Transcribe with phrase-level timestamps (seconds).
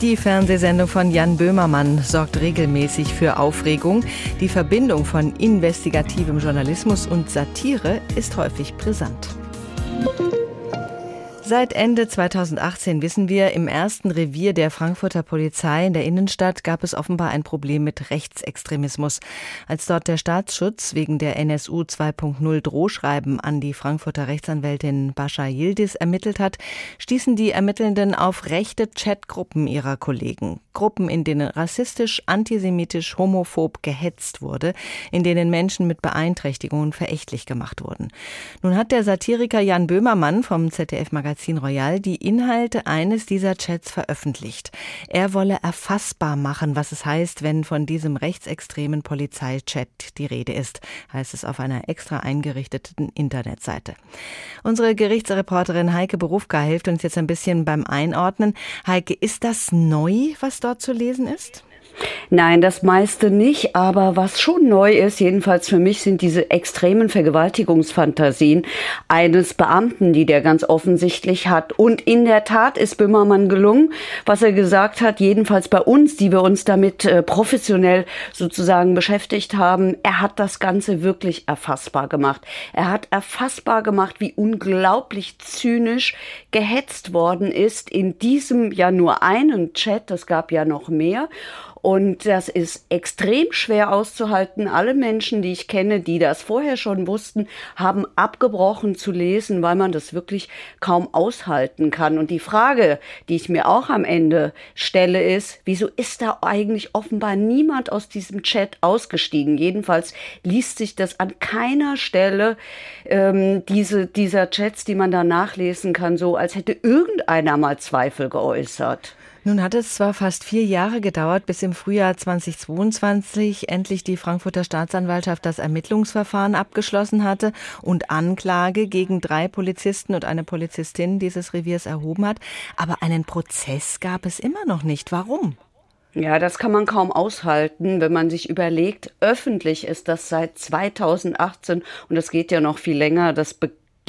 [0.00, 4.02] Die Fernsehsendung von Jan Böhmermann sorgt regelmäßig für Aufregung.
[4.40, 9.28] Die Verbindung von investigativem Journalismus und Satire ist häufig brisant.
[11.50, 16.84] Seit Ende 2018 wissen wir, im ersten Revier der Frankfurter Polizei in der Innenstadt gab
[16.84, 19.18] es offenbar ein Problem mit Rechtsextremismus.
[19.66, 25.96] Als dort der Staatsschutz wegen der NSU 2.0 Drohschreiben an die Frankfurter Rechtsanwältin Bascha Yildiz
[25.96, 26.56] ermittelt hat,
[26.98, 30.60] stießen die Ermittelnden auf rechte Chatgruppen ihrer Kollegen.
[30.72, 34.72] Gruppen, in denen rassistisch, antisemitisch, homophob gehetzt wurde,
[35.10, 38.12] in denen Menschen mit Beeinträchtigungen verächtlich gemacht wurden.
[38.62, 43.90] Nun hat der Satiriker Jan Böhmermann vom ZDF-Magazin Magazin Royal die Inhalte eines dieser Chats
[43.90, 44.72] veröffentlicht.
[45.08, 50.82] Er wolle erfassbar machen, was es heißt, wenn von diesem rechtsextremen Polizeichat die Rede ist,
[51.14, 53.94] heißt es auf einer extra eingerichteten Internetseite.
[54.64, 58.52] Unsere Gerichtsreporterin Heike Berufka hilft uns jetzt ein bisschen beim Einordnen.
[58.86, 61.64] Heike, ist das neu, was dort zu lesen ist?
[62.32, 67.08] Nein, das meiste nicht, aber was schon neu ist, jedenfalls für mich, sind diese extremen
[67.08, 68.64] Vergewaltigungsfantasien
[69.08, 71.72] eines Beamten, die der ganz offensichtlich hat.
[71.72, 73.92] Und in der Tat ist Böhmermann gelungen,
[74.26, 79.56] was er gesagt hat, jedenfalls bei uns, die wir uns damit äh, professionell sozusagen beschäftigt
[79.56, 79.96] haben.
[80.04, 82.42] Er hat das Ganze wirklich erfassbar gemacht.
[82.72, 86.14] Er hat erfassbar gemacht, wie unglaublich zynisch
[86.52, 91.28] gehetzt worden ist in diesem ja nur einen Chat, das gab ja noch mehr.
[91.82, 94.68] Und das ist extrem schwer auszuhalten.
[94.68, 99.76] Alle Menschen, die ich kenne, die das vorher schon wussten, haben abgebrochen zu lesen, weil
[99.76, 100.48] man das wirklich
[100.80, 102.18] kaum aushalten kann.
[102.18, 106.94] Und die Frage, die ich mir auch am Ende stelle, ist, wieso ist da eigentlich
[106.94, 109.56] offenbar niemand aus diesem Chat ausgestiegen?
[109.56, 110.12] Jedenfalls
[110.44, 112.56] liest sich das an keiner Stelle
[113.06, 118.28] ähm, diese, dieser Chats, die man da nachlesen kann, so, als hätte irgendeiner mal Zweifel
[118.28, 119.14] geäußert.
[119.50, 124.62] Nun hat es zwar fast vier Jahre gedauert, bis im Frühjahr 2022 endlich die Frankfurter
[124.62, 131.86] Staatsanwaltschaft das Ermittlungsverfahren abgeschlossen hatte und Anklage gegen drei Polizisten und eine Polizistin dieses Reviers
[131.86, 132.38] erhoben hat.
[132.76, 135.10] Aber einen Prozess gab es immer noch nicht.
[135.10, 135.56] Warum?
[136.14, 141.82] Ja, das kann man kaum aushalten, wenn man sich überlegt, öffentlich ist das seit 2018
[142.08, 143.32] und das geht ja noch viel länger.
[143.32, 143.54] Das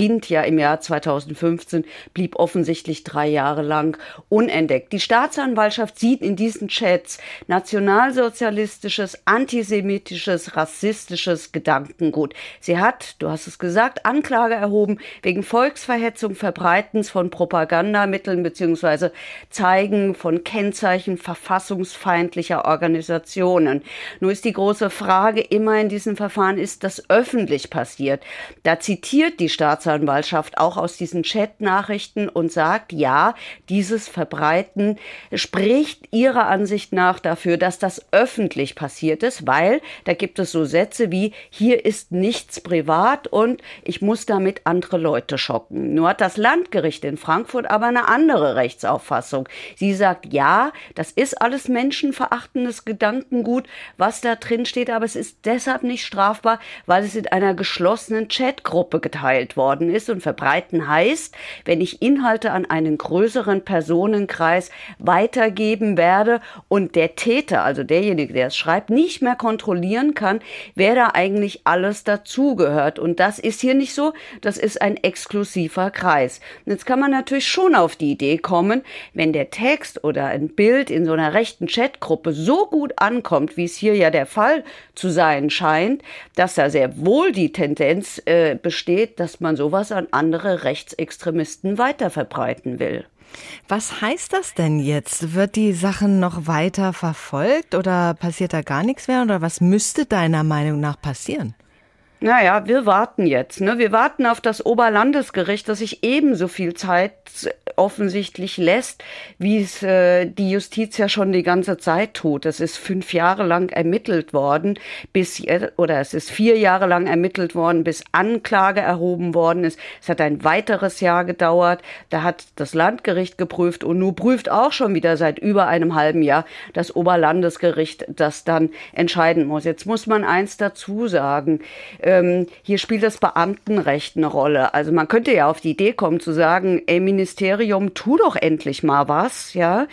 [0.02, 1.86] beginnt ja im Jahr 2015,
[2.16, 4.94] blieb offensichtlich drei Jahre lang unentdeckt.
[4.94, 12.34] Die Staatsanwaltschaft sieht in diesen Chats nationalsozialistisches, antisemitisches, rassistisches Gedankengut.
[12.60, 19.10] Sie hat, du hast es gesagt, Anklage erhoben wegen Volksverhetzung, Verbreitens von Propagandamitteln bzw.
[19.52, 23.84] Zeigen von Kennzeichen verfassungsfeindlicher Organisationen.
[24.20, 28.24] Nur ist die große Frage immer in diesem Verfahren, ist das öffentlich passiert?
[28.64, 33.36] Da zitiert die Staatsanwaltschaft Staatsanwaltschaft auch aus diesen Chat-Nachrichten und sagt, ja,
[33.70, 34.98] dieses Verbreiten
[35.34, 40.66] spricht ihrer Ansicht nach dafür, dass das öffentlich passiert ist, weil da gibt es so
[40.66, 45.94] Sätze wie, hier ist nichts privat und ich muss damit andere Leute schocken.
[45.94, 49.48] Nur hat das Landgericht in Frankfurt aber eine andere Rechtsauffassung.
[49.76, 55.40] Sie sagt, ja, das ist alles menschenverachtendes Gedankengut, was da drin steht, aber es ist
[55.46, 60.10] deshalb nicht strafbar, weil es in einer geschlossenen Chatgruppe geteilt worden worden ist.
[60.10, 61.34] Und verbreiten heißt,
[61.66, 68.48] wenn ich Inhalte an einen größeren Personenkreis weitergeben werde und der Täter, also derjenige, der
[68.48, 70.42] es schreibt, nicht mehr kontrollieren kann,
[70.76, 73.00] wer da eigentlich alles dazugehört.
[73.00, 74.14] Und das ist hier nicht so.
[74.42, 76.42] Das ist ein exklusiver Kreis.
[76.66, 78.84] Und jetzt kann man natürlich schon auf die Idee kommen,
[79.14, 83.66] wenn der Text oder ein Bild in so einer rechten Chatgruppe so gut ankommt, wie
[83.66, 84.64] es hier ja der Fall
[84.96, 86.02] zu sein scheint,
[86.36, 91.78] dass da sehr wohl die Tendenz äh, besteht, dass man so sowas an andere Rechtsextremisten
[91.78, 93.06] weiterverbreiten will.
[93.68, 95.36] Was heißt das denn jetzt?
[95.36, 99.22] Wird die Sache noch weiter verfolgt oder passiert da gar nichts mehr?
[99.22, 101.54] Oder was müsste deiner Meinung nach passieren?
[102.22, 103.62] Naja, wir warten jetzt.
[103.62, 103.78] Ne?
[103.78, 107.14] Wir warten auf das Oberlandesgericht, das sich ebenso viel Zeit
[107.76, 109.04] offensichtlich lässt,
[109.38, 112.46] wie es äh, die Justiz ja schon die ganze Zeit tut.
[112.46, 114.80] Es ist fünf Jahre lang ermittelt worden,
[115.14, 115.42] bis
[115.78, 119.80] oder es ist vier Jahre lang ermittelt worden, bis Anklage erhoben worden ist.
[120.02, 121.82] Es hat ein weiteres Jahr gedauert.
[122.10, 126.22] Da hat das Landgericht geprüft und nun prüft auch schon wieder seit über einem halben
[126.22, 129.64] Jahr das Oberlandesgericht, das dann entscheiden muss.
[129.64, 131.60] Jetzt muss man eins dazu sagen.
[132.02, 134.74] Ähm, hier spielt das Beamtenrecht eine Rolle.
[134.74, 137.00] Also man könnte ja auf die Idee kommen zu sagen, ey
[137.62, 139.88] Ministerium, tu doch endlich mal was, ja.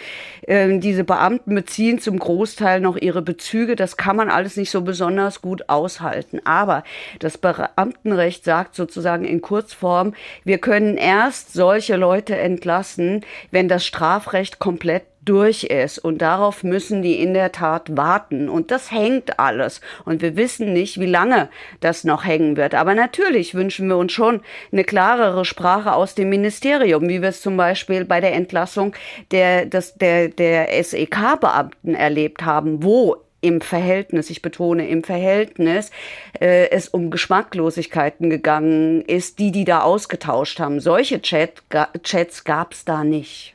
[0.46, 3.76] Ähm, diese Beamten beziehen zum Großteil noch ihre Bezüge.
[3.76, 6.40] Das kann man alles nicht so besonders gut aushalten.
[6.44, 6.82] Aber
[7.18, 14.58] das Beamtenrecht sagt sozusagen in Kurzform, wir können erst solche Leute entlassen, wenn das Strafrecht
[14.58, 15.98] komplett durch ist.
[15.98, 18.48] Und darauf müssen die in der Tat warten.
[18.48, 19.80] Und das hängt alles.
[20.04, 21.48] Und wir wissen nicht, wie lange
[21.80, 22.74] das noch hängen wird.
[22.74, 24.40] Aber natürlich wünschen wir uns schon
[24.72, 28.94] eine klarere Sprache aus dem Ministerium, wie wir es zum Beispiel bei der Entlassung
[29.30, 35.90] der, des, der, der SEK-Beamten erlebt haben, wo im Verhältnis, ich betone im Verhältnis,
[36.40, 40.80] äh, es um Geschmacklosigkeiten gegangen ist, die die da ausgetauscht haben.
[40.80, 41.62] Solche Chat,
[42.02, 43.54] Chats gab es da nicht.